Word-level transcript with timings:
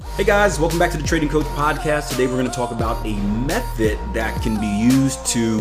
Hey 0.00 0.24
guys, 0.24 0.58
welcome 0.58 0.78
back 0.78 0.90
to 0.92 0.96
the 0.96 1.06
Trading 1.06 1.28
Coach 1.28 1.46
Podcast. 1.46 2.10
Today 2.10 2.26
we're 2.26 2.34
going 2.34 2.46
to 2.46 2.52
talk 2.52 2.70
about 2.70 3.04
a 3.04 3.14
method 3.46 3.98
that 4.14 4.40
can 4.42 4.60
be 4.60 4.66
used 4.66 5.24
to 5.26 5.58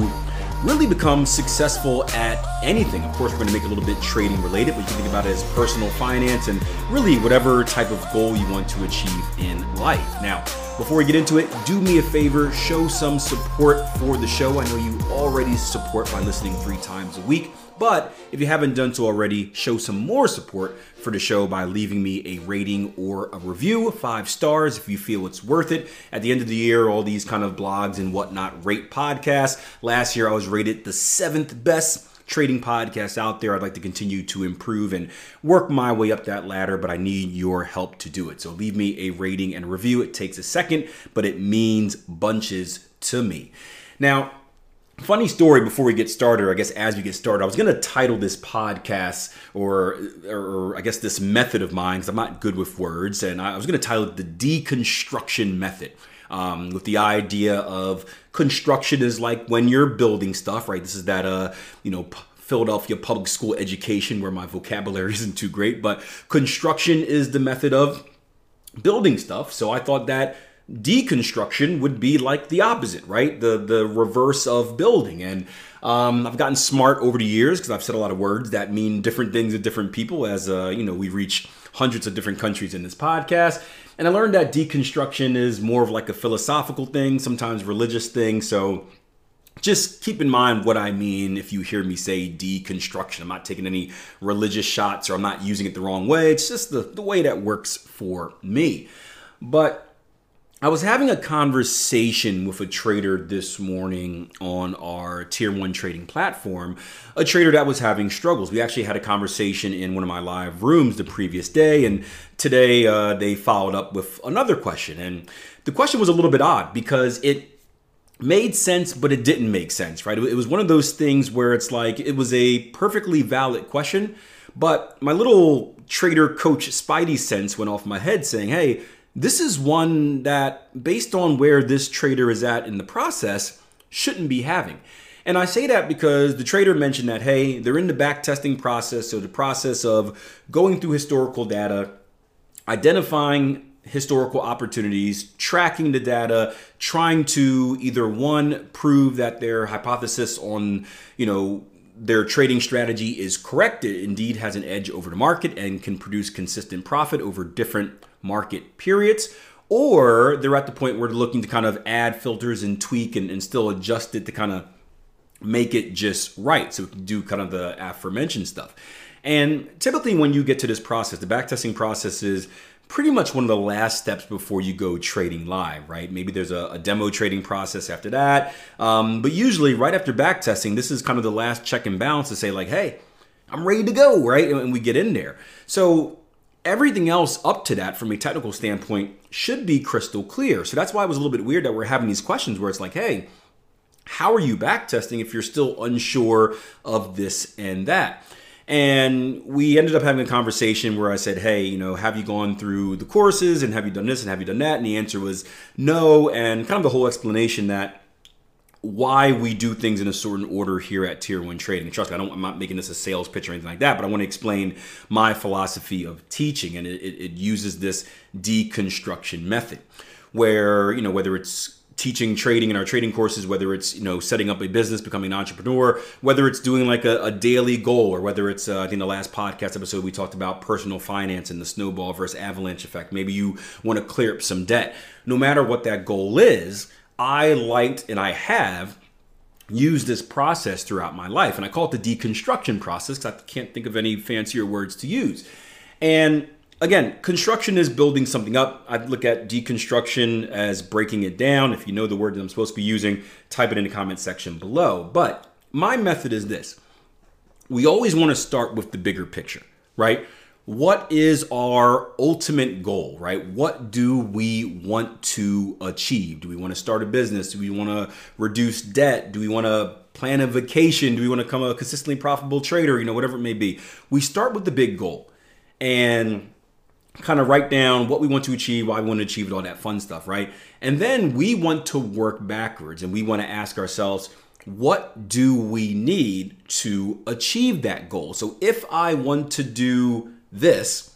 really 0.63 0.87
become 0.87 1.25
successful 1.25 2.07
at 2.09 2.43
anything. 2.63 3.03
Of 3.03 3.15
course, 3.15 3.31
we're 3.31 3.39
going 3.39 3.49
to 3.49 3.53
make 3.53 3.63
it 3.63 3.67
a 3.67 3.69
little 3.69 3.85
bit 3.85 4.01
trading 4.01 4.41
related, 4.41 4.73
but 4.73 4.81
you 4.81 4.85
can 4.85 4.95
think 4.95 5.09
about 5.09 5.25
it 5.25 5.29
as 5.29 5.43
personal 5.53 5.89
finance 5.91 6.47
and 6.47 6.59
really 6.89 7.17
whatever 7.19 7.63
type 7.63 7.91
of 7.91 8.03
goal 8.11 8.35
you 8.35 8.47
want 8.51 8.67
to 8.69 8.83
achieve 8.83 9.23
in 9.39 9.75
life. 9.75 10.21
Now, 10.21 10.43
before 10.77 10.97
we 10.97 11.05
get 11.05 11.15
into 11.15 11.37
it, 11.37 11.49
do 11.65 11.79
me 11.79 11.99
a 11.99 12.03
favor, 12.03 12.51
show 12.51 12.87
some 12.87 13.19
support 13.19 13.87
for 13.97 14.17
the 14.17 14.27
show. 14.27 14.59
I 14.59 14.65
know 14.65 14.77
you 14.77 14.99
already 15.11 15.55
support 15.55 16.11
by 16.11 16.19
listening 16.21 16.53
three 16.55 16.77
times 16.77 17.17
a 17.17 17.21
week. 17.21 17.51
But 17.79 18.13
if 18.31 18.39
you 18.39 18.47
haven't 18.47 18.75
done 18.75 18.93
so 18.93 19.05
already, 19.05 19.53
show 19.53 19.77
some 19.77 19.97
more 19.97 20.27
support 20.27 20.77
for 20.95 21.11
the 21.11 21.19
show 21.19 21.47
by 21.47 21.65
leaving 21.65 22.01
me 22.01 22.23
a 22.25 22.39
rating 22.39 22.93
or 22.97 23.29
a 23.31 23.37
review, 23.37 23.91
five 23.91 24.29
stars 24.29 24.77
if 24.77 24.89
you 24.89 24.97
feel 24.97 25.25
it's 25.25 25.43
worth 25.43 25.71
it. 25.71 25.87
At 26.11 26.21
the 26.21 26.31
end 26.31 26.41
of 26.41 26.47
the 26.47 26.55
year, 26.55 26.89
all 26.89 27.03
these 27.03 27.25
kind 27.25 27.43
of 27.43 27.55
blogs 27.55 27.97
and 27.97 28.13
whatnot 28.13 28.65
rate 28.65 28.91
podcasts. 28.91 29.63
Last 29.81 30.15
year, 30.15 30.27
I 30.27 30.33
was 30.33 30.47
rated 30.47 30.83
the 30.83 30.93
seventh 30.93 31.63
best 31.63 32.07
trading 32.27 32.59
podcast 32.59 33.17
out 33.17 33.41
there. 33.41 33.55
I'd 33.55 33.61
like 33.61 33.73
to 33.75 33.79
continue 33.79 34.21
to 34.23 34.43
improve 34.43 34.93
and 34.93 35.09
work 35.41 35.69
my 35.69 35.91
way 35.93 36.11
up 36.11 36.25
that 36.25 36.45
ladder, 36.45 36.77
but 36.77 36.91
I 36.91 36.97
need 36.97 37.31
your 37.31 37.63
help 37.63 37.97
to 37.99 38.09
do 38.09 38.29
it. 38.29 38.41
So 38.41 38.51
leave 38.51 38.75
me 38.75 39.07
a 39.07 39.11
rating 39.11 39.55
and 39.55 39.71
review. 39.71 40.01
It 40.01 40.13
takes 40.13 40.37
a 40.37 40.43
second, 40.43 40.89
but 41.13 41.25
it 41.25 41.39
means 41.39 41.95
bunches 41.95 42.87
to 42.99 43.23
me. 43.23 43.53
Now, 43.97 44.31
Funny 45.01 45.27
story 45.27 45.61
before 45.61 45.85
we 45.85 45.93
get 45.93 46.09
started, 46.09 46.43
or 46.43 46.51
I 46.51 46.55
guess 46.55 46.71
as 46.71 46.95
we 46.95 47.03
get 47.03 47.13
started, 47.13 47.43
I 47.43 47.45
was 47.45 47.55
going 47.55 47.73
to 47.73 47.79
title 47.79 48.17
this 48.17 48.35
podcast 48.35 49.33
or, 49.53 49.99
or 50.27 50.75
I 50.75 50.81
guess 50.81 50.97
this 50.97 51.19
method 51.19 51.61
of 51.61 51.71
mine, 51.71 51.99
because 51.99 52.09
I'm 52.09 52.15
not 52.15 52.41
good 52.41 52.55
with 52.55 52.79
words, 52.79 53.21
and 53.21 53.39
I 53.39 53.55
was 53.55 53.67
going 53.67 53.79
to 53.79 53.87
title 53.87 54.05
it 54.05 54.17
the 54.17 54.23
deconstruction 54.23 55.57
method. 55.57 55.93
Um, 56.29 56.71
with 56.71 56.83
the 56.83 56.97
idea 56.97 57.59
of 57.59 58.05
construction 58.33 59.01
is 59.01 59.17
like 59.17 59.47
when 59.47 59.69
you're 59.69 59.85
building 59.85 60.33
stuff, 60.33 60.67
right? 60.67 60.81
This 60.81 60.95
is 60.95 61.05
that, 61.05 61.25
uh, 61.25 61.53
you 61.83 61.91
know, 61.91 62.07
Philadelphia 62.35 62.97
public 62.97 63.27
school 63.27 63.55
education 63.55 64.19
where 64.19 64.31
my 64.31 64.45
vocabulary 64.45 65.13
isn't 65.15 65.37
too 65.37 65.47
great, 65.47 65.81
but 65.81 66.03
construction 66.27 67.03
is 67.03 67.31
the 67.31 67.39
method 67.39 67.71
of 67.71 68.03
building 68.81 69.17
stuff. 69.17 69.53
So 69.53 69.71
I 69.71 69.79
thought 69.79 70.07
that 70.07 70.35
deconstruction 70.71 71.79
would 71.79 71.99
be 71.99 72.17
like 72.17 72.49
the 72.49 72.61
opposite, 72.61 73.05
right? 73.05 73.39
The 73.39 73.57
the 73.57 73.85
reverse 73.85 74.45
of 74.45 74.77
building. 74.77 75.23
And 75.23 75.47
um, 75.81 76.27
I've 76.27 76.37
gotten 76.37 76.55
smart 76.55 76.99
over 76.99 77.17
the 77.17 77.25
years 77.25 77.59
because 77.59 77.71
I've 77.71 77.83
said 77.83 77.95
a 77.95 77.99
lot 77.99 78.11
of 78.11 78.17
words 78.17 78.49
that 78.51 78.73
mean 78.73 79.01
different 79.01 79.31
things 79.31 79.53
to 79.53 79.59
different 79.59 79.93
people. 79.93 80.25
As 80.25 80.49
uh, 80.49 80.69
you 80.69 80.83
know, 80.83 80.93
we 80.93 81.09
reach 81.09 81.47
hundreds 81.73 82.07
of 82.07 82.15
different 82.15 82.39
countries 82.39 82.73
in 82.73 82.83
this 82.83 82.95
podcast, 82.95 83.63
and 83.97 84.07
I 84.07 84.11
learned 84.11 84.33
that 84.33 84.51
deconstruction 84.51 85.35
is 85.35 85.61
more 85.61 85.83
of 85.83 85.89
like 85.89 86.09
a 86.09 86.13
philosophical 86.13 86.85
thing, 86.85 87.19
sometimes 87.19 87.63
religious 87.63 88.09
thing. 88.09 88.41
So. 88.41 88.87
Just 89.59 90.03
keep 90.03 90.21
in 90.21 90.29
mind 90.29 90.65
what 90.65 90.77
I 90.77 90.91
mean 90.91 91.35
if 91.35 91.51
you 91.51 91.61
hear 91.61 91.83
me 91.83 91.95
say 91.95 92.29
deconstruction. 92.31 93.21
I'm 93.21 93.27
not 93.27 93.43
taking 93.43 93.65
any 93.65 93.89
religious 94.21 94.67
shots 94.67 95.09
or 95.09 95.15
I'm 95.15 95.23
not 95.23 95.41
using 95.41 95.65
it 95.65 95.73
the 95.73 95.81
wrong 95.81 96.07
way. 96.07 96.31
It's 96.31 96.47
just 96.47 96.69
the, 96.69 96.81
the 96.83 97.01
way 97.01 97.23
that 97.23 97.41
works 97.41 97.75
for 97.75 98.35
me. 98.43 98.87
But 99.41 99.86
I 100.59 100.69
was 100.69 100.81
having 100.81 101.07
a 101.11 101.15
conversation 101.15 102.47
with 102.47 102.59
a 102.61 102.65
trader 102.65 103.15
this 103.15 103.59
morning 103.59 104.31
on 104.41 104.73
our 104.73 105.23
tier 105.23 105.51
one 105.51 105.71
trading 105.71 106.07
platform, 106.07 106.77
a 107.15 107.23
trader 107.23 107.51
that 107.51 107.67
was 107.67 107.77
having 107.77 108.09
struggles. 108.09 108.51
We 108.51 108.59
actually 108.59 108.83
had 108.83 108.95
a 108.95 108.99
conversation 108.99 109.71
in 109.71 109.93
one 109.93 110.03
of 110.03 110.07
my 110.07 110.17
live 110.17 110.63
rooms 110.63 110.97
the 110.97 111.03
previous 111.03 111.47
day, 111.47 111.85
and 111.85 112.03
today 112.37 112.87
uh, 112.87 113.13
they 113.13 113.35
followed 113.35 113.75
up 113.75 113.93
with 113.93 114.19
another 114.25 114.55
question. 114.55 114.99
And 114.99 115.29
the 115.65 115.71
question 115.71 115.99
was 115.99 116.09
a 116.09 116.13
little 116.13 116.31
bit 116.31 116.41
odd 116.41 116.73
because 116.73 117.19
it 117.23 117.59
made 118.19 118.55
sense, 118.55 118.95
but 118.95 119.11
it 119.11 119.23
didn't 119.23 119.51
make 119.51 119.69
sense, 119.69 120.07
right? 120.07 120.17
It 120.17 120.33
was 120.33 120.47
one 120.47 120.59
of 120.59 120.67
those 120.67 120.91
things 120.91 121.29
where 121.29 121.53
it's 121.53 121.71
like 121.71 121.99
it 121.99 122.13
was 122.13 122.33
a 122.33 122.63
perfectly 122.69 123.21
valid 123.21 123.69
question, 123.69 124.15
but 124.55 124.99
my 125.03 125.11
little 125.11 125.75
trader 125.87 126.33
coach 126.33 126.67
spidey 126.69 127.19
sense 127.19 127.59
went 127.59 127.69
off 127.69 127.85
my 127.85 127.99
head 127.99 128.25
saying, 128.25 128.49
hey, 128.49 128.81
this 129.17 129.39
is 129.39 129.57
one 129.57 130.21
that, 130.23 130.83
based 130.83 131.15
on 131.15 131.39
where 131.39 131.63
this 131.63 131.89
trader 131.89 132.29
is 132.29 132.43
at 132.43 132.67
in 132.67 132.77
the 132.77 132.83
process, 132.83 133.59
shouldn't 133.89 134.29
be 134.29 134.43
having. 134.43 134.79
And 135.25 135.39
I 135.39 135.45
say 135.45 135.65
that 135.67 135.87
because 135.87 136.37
the 136.37 136.43
trader 136.43 136.75
mentioned 136.75 137.09
that, 137.09 137.23
hey, 137.23 137.57
they're 137.57 137.79
in 137.79 137.87
the 137.87 137.93
back 137.93 138.21
testing 138.21 138.57
process. 138.57 139.09
So 139.09 139.19
the 139.19 139.27
process 139.27 139.83
of 139.83 140.43
going 140.51 140.79
through 140.79 140.91
historical 140.91 141.45
data, 141.45 141.89
identifying 142.67 143.71
historical 143.81 144.39
opportunities, 144.39 145.31
tracking 145.37 145.93
the 145.93 145.99
data, 145.99 146.55
trying 146.77 147.25
to 147.25 147.75
either 147.81 148.07
one, 148.07 148.69
prove 148.71 149.15
that 149.15 149.41
their 149.41 149.65
hypothesis 149.65 150.37
on, 150.37 150.85
you 151.17 151.25
know, 151.25 151.65
their 151.99 152.23
trading 152.23 152.61
strategy 152.61 153.19
is 153.19 153.35
correct, 153.35 153.83
it 153.83 154.03
indeed 154.03 154.35
has 154.35 154.55
an 154.55 154.63
edge 154.63 154.91
over 154.91 155.09
the 155.09 155.15
market 155.15 155.57
and 155.57 155.81
can 155.81 155.97
produce 155.97 156.29
consistent 156.29 156.85
profit 156.85 157.19
over 157.19 157.43
different 157.43 158.05
market 158.27 158.77
periods, 158.77 159.33
or 159.69 160.37
they're 160.37 160.55
at 160.55 160.65
the 160.65 160.71
point 160.71 160.99
where 160.99 161.07
they're 161.09 161.17
looking 161.17 161.41
to 161.41 161.47
kind 161.47 161.65
of 161.65 161.81
add 161.85 162.21
filters 162.21 162.63
and 162.63 162.79
tweak 162.79 163.15
and, 163.15 163.31
and 163.31 163.41
still 163.41 163.69
adjust 163.69 164.13
it 164.15 164.25
to 164.25 164.31
kind 164.31 164.51
of 164.51 164.67
make 165.41 165.73
it 165.73 165.93
just 165.93 166.37
right. 166.37 166.73
So 166.73 166.83
we 166.83 166.89
can 166.89 167.05
do 167.05 167.21
kind 167.23 167.41
of 167.41 167.51
the 167.51 167.75
aforementioned 167.79 168.47
stuff. 168.47 168.75
And 169.23 169.67
typically, 169.79 170.15
when 170.15 170.33
you 170.33 170.43
get 170.43 170.59
to 170.59 170.67
this 170.67 170.79
process, 170.79 171.19
the 171.19 171.25
backtesting 171.25 171.75
process 171.75 172.23
is 172.23 172.47
pretty 172.87 173.11
much 173.11 173.35
one 173.35 173.43
of 173.43 173.49
the 173.49 173.57
last 173.57 173.99
steps 173.99 174.25
before 174.25 174.61
you 174.61 174.73
go 174.73 174.97
trading 174.97 175.45
live, 175.45 175.89
right? 175.89 176.09
Maybe 176.09 176.31
there's 176.31 176.51
a, 176.51 176.67
a 176.67 176.79
demo 176.79 177.09
trading 177.09 177.41
process 177.41 177.89
after 177.89 178.09
that. 178.11 178.55
Um, 178.79 179.21
but 179.21 179.33
usually, 179.33 179.73
right 179.73 179.93
after 179.93 180.13
backtesting, 180.13 180.75
this 180.75 180.91
is 180.91 181.01
kind 181.01 181.17
of 181.17 181.23
the 181.23 181.31
last 181.31 181.65
check 181.65 181.85
and 181.85 181.99
balance 181.99 182.29
to 182.29 182.35
say, 182.35 182.51
like, 182.51 182.69
hey, 182.69 182.99
I'm 183.49 183.67
ready 183.67 183.83
to 183.83 183.91
go, 183.91 184.23
right? 184.23 184.49
And 184.49 184.71
we 184.71 184.79
get 184.79 184.95
in 184.95 185.13
there. 185.13 185.37
So 185.65 186.16
everything 186.67 187.09
else 187.09 187.43
up 187.43 187.65
to 187.65 187.75
that 187.75 187.97
from 187.97 188.11
a 188.11 188.17
technical 188.17 188.51
standpoint 188.51 189.15
should 189.29 189.65
be 189.65 189.79
crystal 189.79 190.23
clear. 190.23 190.65
So 190.65 190.75
that's 190.75 190.93
why 190.93 191.03
it 191.03 191.07
was 191.07 191.17
a 191.17 191.19
little 191.19 191.35
bit 191.35 191.45
weird 191.45 191.65
that 191.65 191.73
we're 191.73 191.85
having 191.85 192.07
these 192.07 192.21
questions 192.21 192.59
where 192.59 192.69
it's 192.69 192.79
like, 192.79 192.93
hey, 192.93 193.27
how 194.05 194.33
are 194.33 194.39
you 194.39 194.55
backtesting 194.57 195.21
if 195.21 195.33
you're 195.33 195.41
still 195.41 195.83
unsure 195.83 196.55
of 196.85 197.15
this 197.15 197.55
and 197.57 197.87
that? 197.87 198.23
And 198.67 199.45
we 199.45 199.77
ended 199.77 199.95
up 199.95 200.03
having 200.03 200.25
a 200.25 200.29
conversation 200.29 200.99
where 200.99 201.09
I 201.11 201.15
said, 201.15 201.37
Hey, 201.37 201.63
you 201.63 201.77
know, 201.77 201.95
have 201.95 202.17
you 202.17 202.23
gone 202.23 202.57
through 202.57 202.97
the 202.97 203.05
courses 203.05 203.63
and 203.63 203.73
have 203.73 203.85
you 203.85 203.91
done 203.91 204.07
this 204.07 204.21
and 204.21 204.29
have 204.29 204.41
you 204.41 204.45
done 204.45 204.57
that? 204.57 204.77
And 204.77 204.85
the 204.85 204.97
answer 204.97 205.21
was 205.21 205.45
no. 205.77 206.29
And 206.29 206.67
kind 206.67 206.77
of 206.77 206.83
the 206.83 206.89
whole 206.89 207.07
explanation 207.07 207.67
that 207.67 208.01
why 208.81 209.31
we 209.31 209.53
do 209.53 209.73
things 209.73 210.01
in 210.01 210.07
a 210.07 210.13
certain 210.13 210.45
order 210.45 210.79
here 210.79 211.05
at 211.05 211.21
Tier 211.21 211.41
One 211.41 211.57
Trading. 211.57 211.89
Trust 211.91 212.11
me, 212.11 212.15
I 212.15 212.17
don't, 212.17 212.31
I'm 212.31 212.41
not 212.41 212.59
making 212.59 212.77
this 212.77 212.89
a 212.89 212.95
sales 212.95 213.27
pitch 213.27 213.49
or 213.49 213.53
anything 213.53 213.69
like 213.69 213.79
that, 213.79 213.97
but 213.97 214.05
I 214.05 214.07
want 214.07 214.21
to 214.21 214.25
explain 214.25 214.75
my 215.09 215.33
philosophy 215.33 216.03
of 216.05 216.27
teaching, 216.29 216.77
and 216.77 216.85
it, 216.85 217.01
it 217.01 217.31
uses 217.31 217.79
this 217.79 218.07
deconstruction 218.37 219.43
method, 219.43 219.79
where 220.31 220.91
you 220.91 221.01
know 221.01 221.11
whether 221.11 221.35
it's 221.35 221.77
teaching 221.97 222.35
trading 222.35 222.69
in 222.69 222.75
our 222.75 222.85
trading 222.85 223.11
courses, 223.11 223.47
whether 223.47 223.73
it's 223.73 223.95
you 223.95 224.03
know 224.03 224.19
setting 224.19 224.49
up 224.49 224.61
a 224.61 224.67
business, 224.67 225.01
becoming 225.01 225.33
an 225.33 225.37
entrepreneur, 225.37 225.99
whether 226.21 226.47
it's 226.47 226.59
doing 226.59 226.87
like 226.87 227.03
a, 227.03 227.21
a 227.23 227.31
daily 227.31 227.75
goal, 227.75 228.11
or 228.11 228.21
whether 228.21 228.49
it's 228.49 228.69
uh, 228.69 228.81
I 228.81 228.87
think 228.87 228.99
the 228.99 229.05
last 229.05 229.33
podcast 229.33 229.75
episode 229.75 230.03
we 230.03 230.11
talked 230.11 230.33
about 230.35 230.61
personal 230.61 230.99
finance 230.99 231.49
and 231.49 231.59
the 231.59 231.65
snowball 231.65 232.13
versus 232.13 232.39
avalanche 232.39 232.85
effect. 232.85 233.11
Maybe 233.11 233.33
you 233.33 233.57
want 233.83 233.99
to 233.99 234.05
clear 234.05 234.35
up 234.35 234.41
some 234.41 234.63
debt. 234.63 234.95
No 235.25 235.37
matter 235.37 235.63
what 235.63 235.83
that 235.83 236.05
goal 236.05 236.37
is, 236.39 236.91
I 237.19 237.53
liked 237.53 238.05
and 238.09 238.19
I 238.19 238.31
have 238.31 238.97
used 239.69 240.07
this 240.07 240.21
process 240.21 240.83
throughout 240.83 241.15
my 241.15 241.27
life. 241.27 241.55
And 241.55 241.65
I 241.65 241.69
call 241.69 241.91
it 241.91 242.01
the 242.01 242.15
deconstruction 242.15 242.79
process 242.79 243.17
because 243.17 243.41
I 243.41 243.43
can't 243.45 243.73
think 243.73 243.85
of 243.85 243.95
any 243.95 244.15
fancier 244.15 244.65
words 244.65 244.95
to 244.97 245.07
use. 245.07 245.47
And 246.01 246.47
again, 246.79 247.17
construction 247.21 247.77
is 247.77 247.89
building 247.89 248.25
something 248.25 248.55
up. 248.55 248.85
I 248.87 248.97
look 248.97 249.25
at 249.25 249.49
deconstruction 249.49 250.47
as 250.49 250.81
breaking 250.81 251.23
it 251.23 251.37
down. 251.37 251.73
If 251.73 251.87
you 251.87 251.93
know 251.93 252.07
the 252.07 252.15
word 252.15 252.35
that 252.35 252.41
I'm 252.41 252.49
supposed 252.49 252.73
to 252.73 252.75
be 252.75 252.83
using, 252.83 253.23
type 253.49 253.71
it 253.71 253.77
in 253.77 253.83
the 253.83 253.89
comment 253.89 254.19
section 254.19 254.57
below. 254.57 255.03
But 255.03 255.53
my 255.71 255.97
method 255.97 256.31
is 256.33 256.47
this 256.47 256.79
we 257.69 257.85
always 257.85 258.15
want 258.15 258.29
to 258.29 258.35
start 258.35 258.75
with 258.75 258.91
the 258.91 258.97
bigger 258.97 259.25
picture, 259.25 259.61
right? 259.97 260.25
What 260.67 261.09
is 261.09 261.47
our 261.49 262.11
ultimate 262.19 262.83
goal, 262.83 263.15
right? 263.21 263.47
What 263.47 263.89
do 263.89 264.19
we 264.19 264.65
want 264.65 265.21
to 265.21 265.77
achieve? 265.79 266.41
Do 266.41 266.49
we 266.49 266.57
want 266.57 266.73
to 266.73 266.75
start 266.75 267.01
a 267.01 267.05
business? 267.05 267.53
Do 267.53 267.59
we 267.59 267.69
want 267.69 267.89
to 267.89 268.13
reduce 268.37 268.81
debt? 268.81 269.31
Do 269.31 269.39
we 269.39 269.47
want 269.47 269.65
to 269.65 269.95
plan 270.11 270.41
a 270.41 270.45
vacation? 270.45 271.15
Do 271.15 271.21
we 271.21 271.29
want 271.29 271.39
to 271.39 271.45
become 271.45 271.63
a 271.63 271.73
consistently 271.73 272.17
profitable 272.17 272.59
trader? 272.59 272.99
You 272.99 273.05
know, 273.05 273.13
whatever 273.13 273.37
it 273.37 273.41
may 273.41 273.53
be. 273.53 273.79
We 274.09 274.19
start 274.19 274.53
with 274.53 274.65
the 274.65 274.71
big 274.71 274.97
goal 274.97 275.31
and 275.79 276.49
kind 277.13 277.39
of 277.39 277.47
write 277.47 277.69
down 277.69 278.09
what 278.09 278.19
we 278.19 278.27
want 278.27 278.43
to 278.43 278.53
achieve, 278.53 278.89
why 278.89 278.99
we 278.99 279.07
want 279.07 279.21
to 279.21 279.25
achieve 279.25 279.47
it, 279.47 279.53
all 279.53 279.61
that 279.61 279.77
fun 279.77 280.01
stuff, 280.01 280.27
right? 280.27 280.51
And 280.81 280.99
then 280.99 281.33
we 281.33 281.55
want 281.55 281.85
to 281.87 281.97
work 281.97 282.45
backwards 282.45 283.03
and 283.03 283.13
we 283.13 283.23
want 283.23 283.41
to 283.41 283.47
ask 283.47 283.77
ourselves, 283.77 284.35
what 284.65 285.29
do 285.29 285.55
we 285.55 285.93
need 285.93 286.57
to 286.67 287.23
achieve 287.25 287.83
that 287.83 288.09
goal? 288.09 288.33
So 288.33 288.57
if 288.59 288.83
I 288.91 289.13
want 289.13 289.49
to 289.53 289.63
do 289.63 290.33
this, 290.51 291.13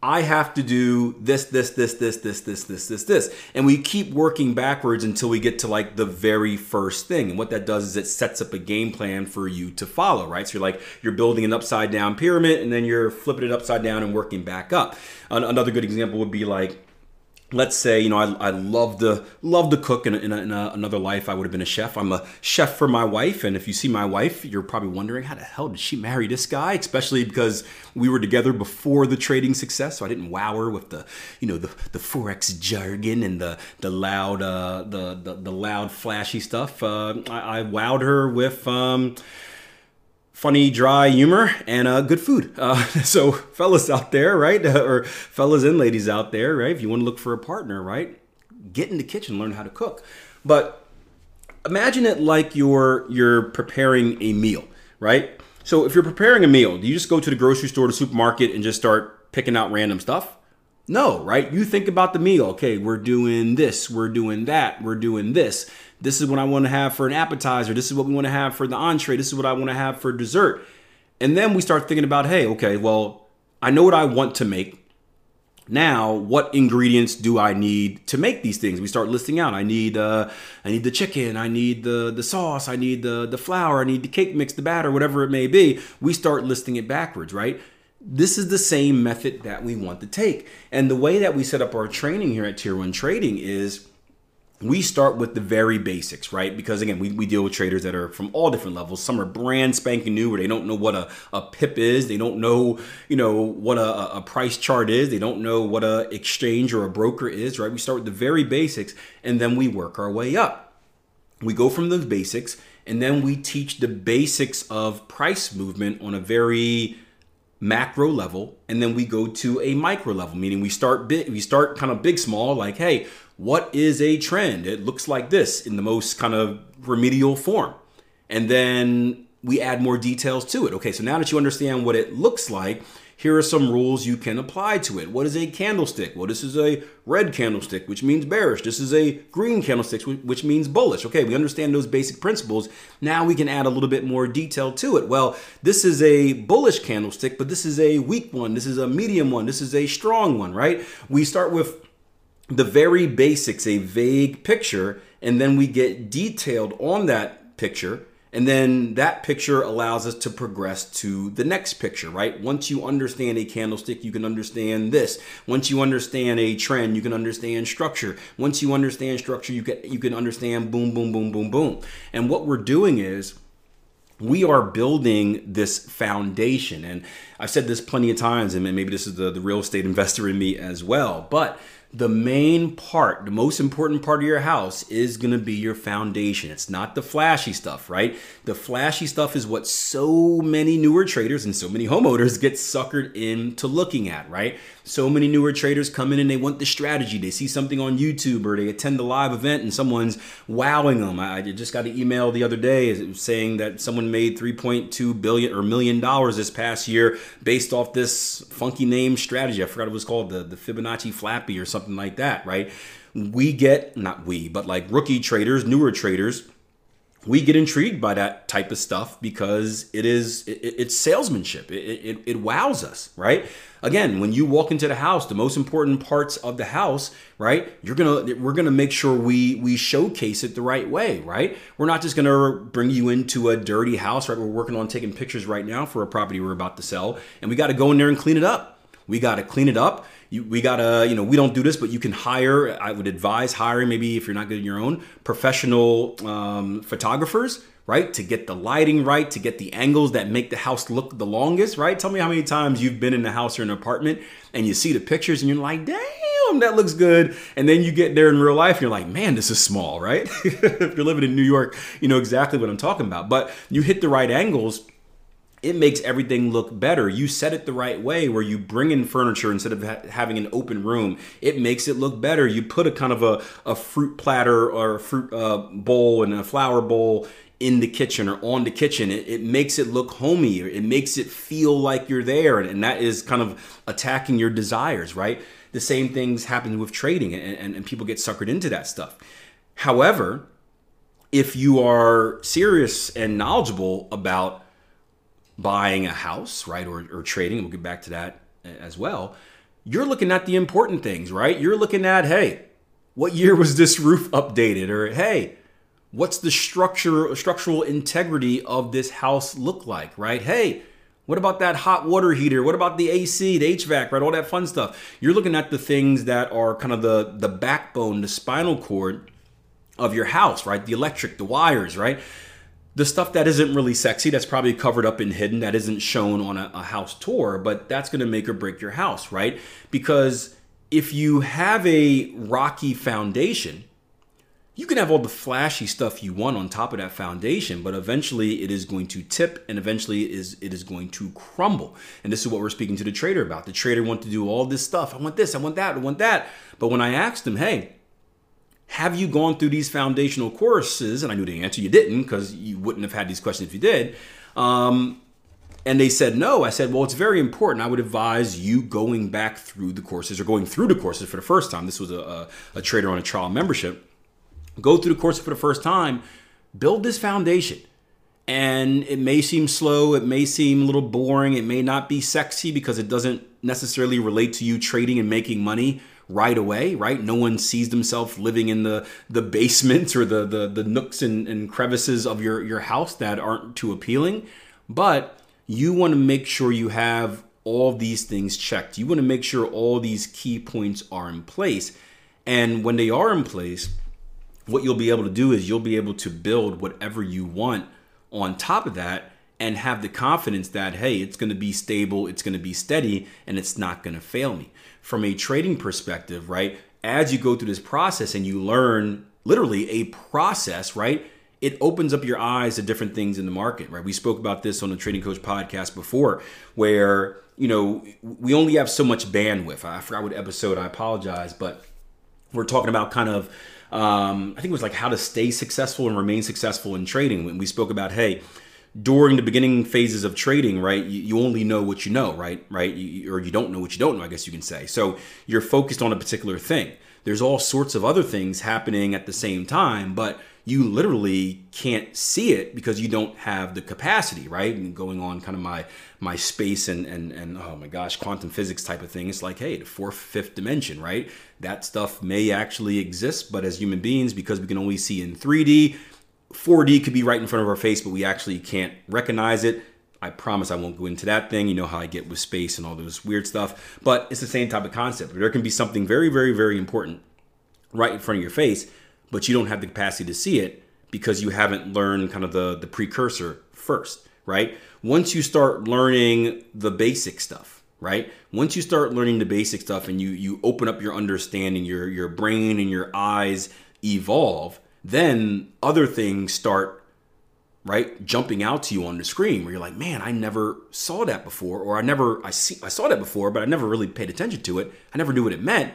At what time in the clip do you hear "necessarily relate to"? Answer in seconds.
373.62-374.64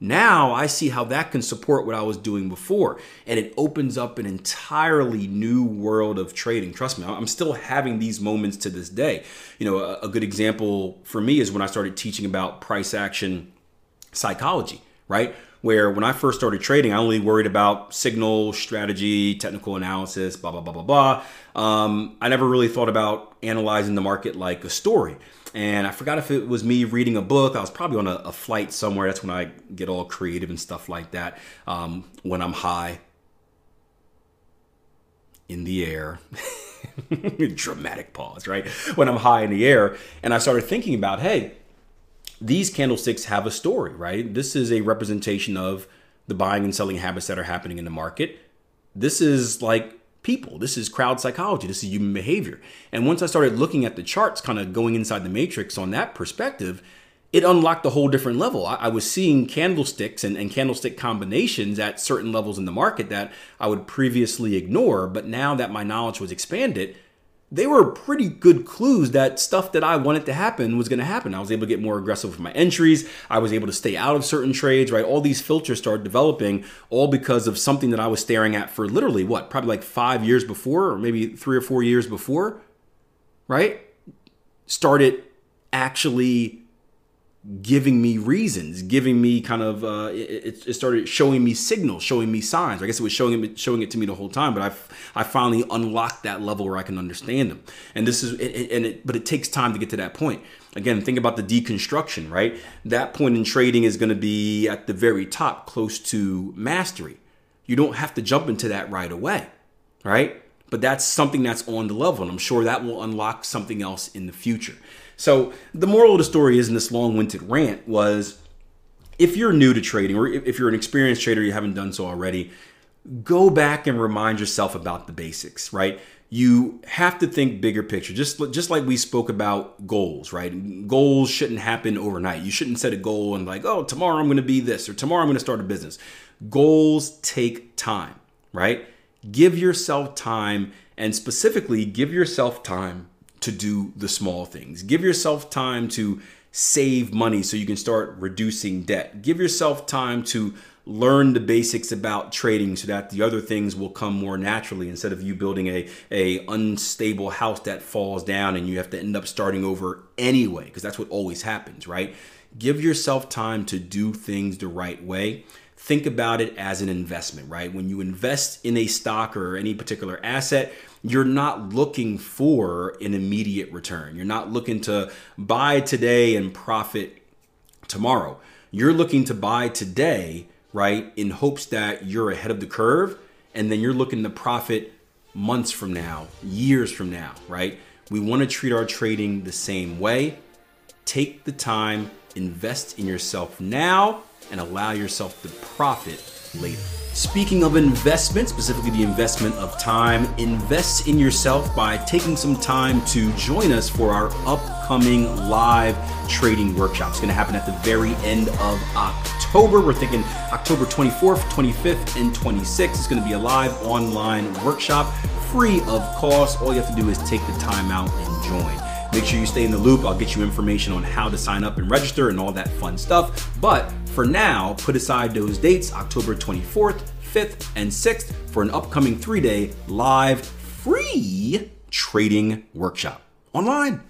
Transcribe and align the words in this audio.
Now 0.00 0.52
i 0.52 0.66
see 0.66 0.88
how 0.88 1.04
that 1.04 1.30
can 1.30 1.40
support 1.40 1.86
what 1.86 1.94
i 1.94 2.02
was 2.02 2.16
doing 2.16 2.48
before 2.48 2.98
and 3.26 3.38
it 3.38 3.54
opens 3.56 3.96
up 3.96 4.18
an 4.18 4.26
entirely 4.26 5.26
new 5.26 5.64
world 5.64 6.18
of 6.18 6.34
trading. 6.34 6.74
Trust 6.74 6.98
me 6.98 7.06
i'm 7.06 7.26
still 7.26 7.54
having 7.54 7.98
these 7.98 8.20
moments 8.20 8.56
to 8.58 8.70
this 8.70 8.88
day. 8.88 9.24
You 9.58 9.66
know 9.66 9.98
a, 10.02 10.08
good 10.08 10.24
example 10.24 10.98
for 11.04 11.20
me 11.20 11.40
is 11.40 11.52
when 11.52 11.62
i 11.62 11.66
started 11.66 11.96
teaching 11.96 12.26
about 12.26 12.60
price 12.60 12.92
action 12.92 13.52
psychology 14.12 14.82
right 15.06 15.34
where 15.62 15.90
when 15.90 16.04
I 16.04 16.12
first 16.12 16.38
started 16.38 16.60
trading, 16.60 16.92
I 16.92 16.96
only 16.96 17.20
worried 17.20 17.46
about 17.46 17.92
signal, 17.94 18.52
strategy, 18.52 19.34
technical 19.34 19.76
analysis, 19.76 20.36
blah, 20.36 20.50
blah, 20.50 20.60
blah, 20.60 20.72
blah, 20.72 20.82
blah. 20.82 21.24
Um, 21.54 22.16
I 22.20 22.28
never 22.28 22.46
really 22.46 22.68
thought 22.68 22.88
about 22.88 23.36
analyzing 23.42 23.94
the 23.94 24.00
market 24.00 24.36
like 24.36 24.64
a 24.64 24.70
story. 24.70 25.16
And 25.52 25.86
I 25.86 25.90
forgot 25.90 26.18
if 26.18 26.30
it 26.30 26.46
was 26.46 26.62
me 26.62 26.84
reading 26.84 27.16
a 27.16 27.22
book. 27.22 27.56
I 27.56 27.60
was 27.60 27.70
probably 27.70 27.98
on 27.98 28.06
a, 28.06 28.14
a 28.16 28.32
flight 28.32 28.72
somewhere. 28.72 29.08
That's 29.08 29.22
when 29.22 29.30
I 29.30 29.50
get 29.74 29.88
all 29.88 30.04
creative 30.04 30.48
and 30.48 30.60
stuff 30.60 30.88
like 30.88 31.10
that. 31.10 31.38
Um, 31.66 32.04
when 32.22 32.40
I'm 32.40 32.52
high 32.52 33.00
in 35.48 35.64
the 35.64 35.84
air. 35.84 36.20
Dramatic 37.54 38.12
pause, 38.12 38.46
right? 38.46 38.66
When 38.94 39.08
I'm 39.08 39.16
high 39.16 39.42
in 39.42 39.50
the 39.50 39.66
air. 39.66 39.96
And 40.22 40.32
I 40.32 40.38
started 40.38 40.62
thinking 40.62 40.94
about, 40.94 41.20
hey, 41.20 41.52
these 42.40 42.70
candlesticks 42.70 43.24
have 43.24 43.46
a 43.46 43.50
story, 43.50 43.92
right? 43.92 44.32
This 44.32 44.56
is 44.56 44.72
a 44.72 44.80
representation 44.80 45.56
of 45.56 45.86
the 46.26 46.34
buying 46.34 46.64
and 46.64 46.74
selling 46.74 46.96
habits 46.96 47.26
that 47.26 47.38
are 47.38 47.44
happening 47.44 47.78
in 47.78 47.84
the 47.84 47.90
market. 47.90 48.38
This 48.94 49.20
is 49.20 49.60
like 49.60 49.98
people. 50.22 50.58
This 50.58 50.76
is 50.76 50.88
crowd 50.88 51.20
psychology. 51.20 51.66
This 51.66 51.82
is 51.82 51.90
human 51.90 52.12
behavior. 52.12 52.60
And 52.92 53.06
once 53.06 53.22
I 53.22 53.26
started 53.26 53.58
looking 53.58 53.84
at 53.84 53.96
the 53.96 54.02
charts, 54.02 54.40
kind 54.40 54.58
of 54.58 54.72
going 54.72 54.94
inside 54.94 55.24
the 55.24 55.30
matrix 55.30 55.76
on 55.76 55.90
that 55.90 56.14
perspective, 56.14 56.82
it 57.32 57.44
unlocked 57.44 57.86
a 57.86 57.90
whole 57.90 58.08
different 58.08 58.38
level. 58.38 58.66
I, 58.66 58.74
I 58.76 58.88
was 58.88 59.08
seeing 59.08 59.46
candlesticks 59.46 60.24
and, 60.24 60.36
and, 60.36 60.50
candlestick 60.50 60.96
combinations 60.96 61.78
at 61.78 62.00
certain 62.00 62.32
levels 62.32 62.58
in 62.58 62.64
the 62.64 62.72
market 62.72 63.08
that 63.10 63.32
I 63.60 63.68
would 63.68 63.86
previously 63.86 64.56
ignore. 64.56 65.06
But 65.06 65.26
now 65.26 65.54
that 65.54 65.70
my 65.70 65.84
knowledge 65.84 66.20
was 66.20 66.32
expanded, 66.32 66.96
they 67.52 67.66
were 67.66 67.84
pretty 67.84 68.28
good 68.28 68.64
clues 68.64 69.10
that 69.10 69.40
stuff 69.40 69.72
that 69.72 69.82
I 69.82 69.96
wanted 69.96 70.24
to 70.26 70.32
happen 70.32 70.78
was 70.78 70.88
going 70.88 71.00
to 71.00 71.04
happen. 71.04 71.34
I 71.34 71.40
was 71.40 71.50
able 71.50 71.62
to 71.62 71.66
get 71.66 71.82
more 71.82 71.98
aggressive 71.98 72.30
with 72.30 72.38
my 72.38 72.52
entries. 72.52 73.08
I 73.28 73.38
was 73.40 73.52
able 73.52 73.66
to 73.66 73.72
stay 73.72 73.96
out 73.96 74.14
of 74.14 74.24
certain 74.24 74.52
trades, 74.52 74.92
right? 74.92 75.04
All 75.04 75.20
these 75.20 75.40
filters 75.40 75.78
started 75.78 76.04
developing 76.04 76.64
all 76.90 77.08
because 77.08 77.48
of 77.48 77.58
something 77.58 77.90
that 77.90 77.98
I 77.98 78.06
was 78.06 78.20
staring 78.20 78.54
at 78.54 78.70
for 78.70 78.88
literally 78.88 79.24
what, 79.24 79.50
probably 79.50 79.68
like 79.68 79.82
five 79.82 80.24
years 80.24 80.44
before, 80.44 80.90
or 80.90 80.98
maybe 80.98 81.34
three 81.34 81.56
or 81.56 81.60
four 81.60 81.82
years 81.82 82.06
before, 82.06 82.60
right? 83.48 83.80
Started 84.66 85.24
actually 85.72 86.59
giving 87.62 88.02
me 88.02 88.18
reasons, 88.18 88.82
giving 88.82 89.20
me 89.20 89.40
kind 89.40 89.62
of 89.62 89.82
uh, 89.82 90.10
it, 90.12 90.66
it, 90.66 90.74
started 90.74 91.08
showing 91.08 91.42
me 91.42 91.54
signals, 91.54 92.02
showing 92.02 92.30
me 92.30 92.40
signs. 92.40 92.82
I 92.82 92.86
guess 92.86 93.00
it 93.00 93.02
was 93.02 93.12
showing 93.12 93.42
it 93.42 93.58
showing 93.58 93.80
it 93.80 93.90
to 93.92 93.98
me 93.98 94.04
the 94.04 94.14
whole 94.14 94.28
time, 94.28 94.52
but 94.52 94.62
I 94.62 95.20
I 95.20 95.22
finally 95.22 95.64
unlocked 95.70 96.22
that 96.24 96.42
level 96.42 96.66
where 96.66 96.76
I 96.76 96.82
can 96.82 96.98
understand 96.98 97.50
them. 97.50 97.62
And 97.94 98.06
this 98.06 98.22
is 98.22 98.38
it, 98.38 98.70
and 98.70 98.84
it, 98.84 99.06
but 99.06 99.16
it 99.16 99.24
takes 99.24 99.48
time 99.48 99.72
to 99.72 99.78
get 99.78 99.88
to 99.90 99.96
that 99.96 100.12
point. 100.12 100.42
Again, 100.76 101.00
think 101.00 101.16
about 101.16 101.36
the 101.36 101.42
deconstruction, 101.42 102.30
right? 102.30 102.56
That 102.84 103.14
point 103.14 103.36
in 103.36 103.44
trading 103.44 103.84
is 103.84 103.96
going 103.96 104.10
to 104.10 104.14
be 104.14 104.68
at 104.68 104.86
the 104.86 104.92
very 104.92 105.24
top, 105.24 105.66
close 105.66 105.98
to 106.10 106.52
mastery. 106.56 107.16
You 107.64 107.74
don't 107.74 107.96
have 107.96 108.14
to 108.14 108.22
jump 108.22 108.48
into 108.48 108.68
that 108.68 108.90
right 108.90 109.10
away, 109.10 109.48
right? 110.04 110.42
But 110.68 110.80
that's 110.80 111.04
something 111.04 111.42
that's 111.42 111.66
on 111.66 111.88
the 111.88 111.94
level, 111.94 112.22
and 112.22 112.30
I'm 112.30 112.38
sure 112.38 112.62
that 112.64 112.84
will 112.84 113.02
unlock 113.02 113.44
something 113.44 113.82
else 113.82 114.08
in 114.08 114.26
the 114.26 114.32
future. 114.32 114.76
So 115.20 115.52
the 115.74 115.86
moral 115.86 116.12
of 116.12 116.18
the 116.18 116.24
story 116.24 116.58
is 116.58 116.68
in 116.68 116.74
this 116.74 116.90
long-winded 116.90 117.42
rant 117.42 117.86
was 117.86 118.38
if 119.18 119.36
you're 119.36 119.52
new 119.52 119.74
to 119.74 119.80
trading 119.82 120.16
or 120.16 120.26
if 120.26 120.58
you're 120.58 120.70
an 120.70 120.74
experienced 120.74 121.20
trader, 121.20 121.42
you 121.42 121.52
haven't 121.52 121.74
done 121.74 121.92
so 121.92 122.06
already, 122.06 122.50
go 123.22 123.50
back 123.50 123.86
and 123.86 124.00
remind 124.00 124.40
yourself 124.40 124.74
about 124.74 125.06
the 125.06 125.12
basics, 125.12 125.74
right? 125.74 126.00
You 126.30 126.80
have 126.86 127.18
to 127.18 127.26
think 127.26 127.60
bigger 127.60 127.82
picture. 127.82 128.14
Just 128.14 128.38
just 128.50 128.70
like 128.70 128.86
we 128.86 128.96
spoke 128.96 129.28
about 129.28 129.86
goals, 129.86 130.32
right? 130.32 130.88
Goals 130.88 131.28
shouldn't 131.28 131.58
happen 131.58 131.98
overnight. 131.98 132.40
You 132.40 132.50
shouldn't 132.50 132.78
set 132.78 132.94
a 132.94 132.96
goal 132.96 133.34
and 133.34 133.44
like, 133.44 133.66
"Oh, 133.66 133.84
tomorrow 133.84 134.16
I'm 134.16 134.26
going 134.26 134.38
to 134.38 134.42
be 134.42 134.60
this 134.60 134.88
or 134.88 134.94
tomorrow 134.94 135.20
I'm 135.20 135.28
going 135.28 135.36
to 135.36 135.40
start 135.40 135.60
a 135.60 135.64
business." 135.64 135.98
Goals 136.48 137.18
take 137.20 137.76
time, 137.76 138.14
right? 138.54 138.86
Give 139.30 139.58
yourself 139.58 140.14
time 140.14 140.72
and 140.96 141.14
specifically 141.14 141.84
give 141.84 142.10
yourself 142.10 142.62
time 142.62 143.10
to 143.40 143.52
do 143.52 143.92
the 143.96 144.08
small 144.08 144.44
things. 144.44 144.82
Give 144.82 145.02
yourself 145.02 145.50
time 145.50 145.88
to 145.90 146.20
save 146.52 147.12
money 147.14 147.42
so 147.42 147.56
you 147.56 147.66
can 147.66 147.76
start 147.76 148.16
reducing 148.18 148.82
debt. 148.82 149.22
Give 149.22 149.38
yourself 149.38 149.86
time 149.86 150.24
to 150.24 150.54
learn 150.86 151.34
the 151.34 151.40
basics 151.40 151.92
about 151.92 152.32
trading 152.32 152.74
so 152.74 152.86
that 152.86 153.10
the 153.10 153.22
other 153.22 153.40
things 153.40 153.76
will 153.76 153.90
come 153.90 154.14
more 154.14 154.36
naturally 154.36 154.88
instead 154.88 155.12
of 155.12 155.22
you 155.22 155.34
building 155.34 155.68
a, 155.68 155.88
a 156.10 156.44
unstable 156.46 157.30
house 157.30 157.60
that 157.60 157.82
falls 157.82 158.24
down 158.24 158.56
and 158.56 158.66
you 158.66 158.78
have 158.78 158.90
to 158.90 158.98
end 158.98 159.16
up 159.16 159.26
starting 159.26 159.64
over 159.64 160.02
anyway 160.18 160.64
because 160.64 160.82
that's 160.82 160.98
what 160.98 161.08
always 161.10 161.42
happens 161.42 161.86
right 161.86 162.14
give 162.58 162.82
yourself 162.82 163.28
time 163.28 163.64
to 163.64 163.78
do 163.78 164.12
things 164.12 164.58
the 164.58 164.66
right 164.66 165.04
way 165.04 165.44
think 165.82 166.06
about 166.06 166.40
it 166.40 166.56
as 166.56 166.82
an 166.82 166.88
investment 166.88 167.48
right 167.50 167.74
when 167.74 167.88
you 167.88 168.00
invest 168.00 168.64
in 168.64 168.76
a 168.76 168.86
stock 168.86 169.36
or 169.36 169.56
any 169.56 169.74
particular 169.74 170.20
asset 170.22 170.72
you're 171.02 171.24
not 171.24 171.70
looking 171.70 172.18
for 172.18 172.96
an 173.00 173.14
immediate 173.14 173.72
return. 173.72 174.16
You're 174.16 174.24
not 174.26 174.52
looking 174.52 174.80
to 174.82 175.10
buy 175.38 175.80
today 175.80 176.36
and 176.36 176.52
profit 176.52 177.22
tomorrow. 177.88 178.38
You're 178.70 178.92
looking 178.92 179.24
to 179.24 179.34
buy 179.34 179.68
today, 179.68 180.46
right, 180.72 181.12
in 181.16 181.30
hopes 181.30 181.66
that 181.66 182.06
you're 182.06 182.30
ahead 182.30 182.50
of 182.50 182.60
the 182.60 182.66
curve, 182.66 183.18
and 183.54 183.72
then 183.72 183.80
you're 183.80 183.94
looking 183.94 184.22
to 184.22 184.30
profit 184.30 184.92
months 185.32 185.70
from 185.70 185.92
now, 185.92 186.26
years 186.42 186.92
from 186.92 187.10
now, 187.10 187.32
right? 187.48 187.78
We 188.10 188.20
want 188.20 188.42
to 188.42 188.46
treat 188.46 188.72
our 188.72 188.84
trading 188.84 189.44
the 189.44 189.52
same 189.52 189.98
way. 189.98 190.38
Take 191.04 191.44
the 191.44 191.52
time, 191.52 192.10
invest 192.36 192.98
in 192.98 193.06
yourself 193.06 193.58
now, 193.60 194.22
and 194.50 194.60
allow 194.60 194.92
yourself 194.92 195.40
to 195.42 195.48
profit 195.48 196.22
later. 196.60 196.80
Speaking 197.12 197.64
of 197.64 197.76
investment, 197.76 198.48
specifically 198.48 198.90
the 198.90 199.02
investment 199.02 199.54
of 199.56 199.76
time, 199.80 200.32
invest 200.38 201.08
in 201.08 201.18
yourself 201.18 201.74
by 201.74 201.96
taking 201.96 202.36
some 202.36 202.56
time 202.56 203.04
to 203.06 203.32
join 203.32 203.72
us 203.72 203.88
for 203.88 204.10
our 204.12 204.30
upcoming 204.46 205.24
live 205.48 205.96
trading 206.28 206.74
workshop. 206.76 207.10
It's 207.10 207.18
going 207.18 207.28
to 207.28 207.34
happen 207.34 207.56
at 207.56 207.66
the 207.66 207.72
very 207.82 208.14
end 208.24 208.48
of 208.48 208.80
October. 208.96 209.80
We're 209.80 209.92
thinking 209.92 210.22
October 210.52 210.84
24th, 210.84 211.40
25th, 211.50 212.20
and 212.20 212.32
26th. 212.32 212.90
It's 212.90 213.08
going 213.08 213.20
to 213.20 213.26
be 213.26 213.34
a 213.34 213.38
live 213.38 213.72
online 213.84 214.52
workshop, 214.64 215.12
free 215.50 215.80
of 215.88 216.02
cost. 216.14 216.62
All 216.62 216.72
you 216.72 216.80
have 216.80 216.94
to 216.94 217.00
do 217.00 217.08
is 217.08 217.18
take 217.28 217.44
the 217.46 217.58
time 217.58 217.90
out 217.90 218.08
and 218.08 218.44
join. 218.44 218.90
Make 219.12 219.24
sure 219.24 219.40
you 219.40 219.46
stay 219.46 219.64
in 219.64 219.72
the 219.72 219.78
loop. 219.78 220.04
I'll 220.04 220.16
get 220.16 220.36
you 220.36 220.44
information 220.44 220.92
on 220.92 221.02
how 221.02 221.28
to 221.28 221.36
sign 221.36 221.64
up 221.64 221.78
and 221.78 221.90
register 221.90 222.28
and 222.28 222.38
all 222.38 222.52
that 222.52 222.68
fun 222.74 222.96
stuff. 222.96 223.50
But 223.60 223.92
for 224.20 224.26
now, 224.26 224.74
put 224.76 224.96
aside 224.96 225.32
those 225.32 225.56
dates 225.56 225.94
October 225.94 226.34
24th, 226.34 227.10
5th, 227.32 227.66
and 227.74 227.90
6th 227.90 228.34
for 228.50 228.62
an 228.62 228.68
upcoming 228.68 229.16
three 229.16 229.40
day 229.40 229.72
live 229.88 230.44
free 230.44 231.70
trading 231.90 232.66
workshop 232.74 233.22
online. 233.54 234.09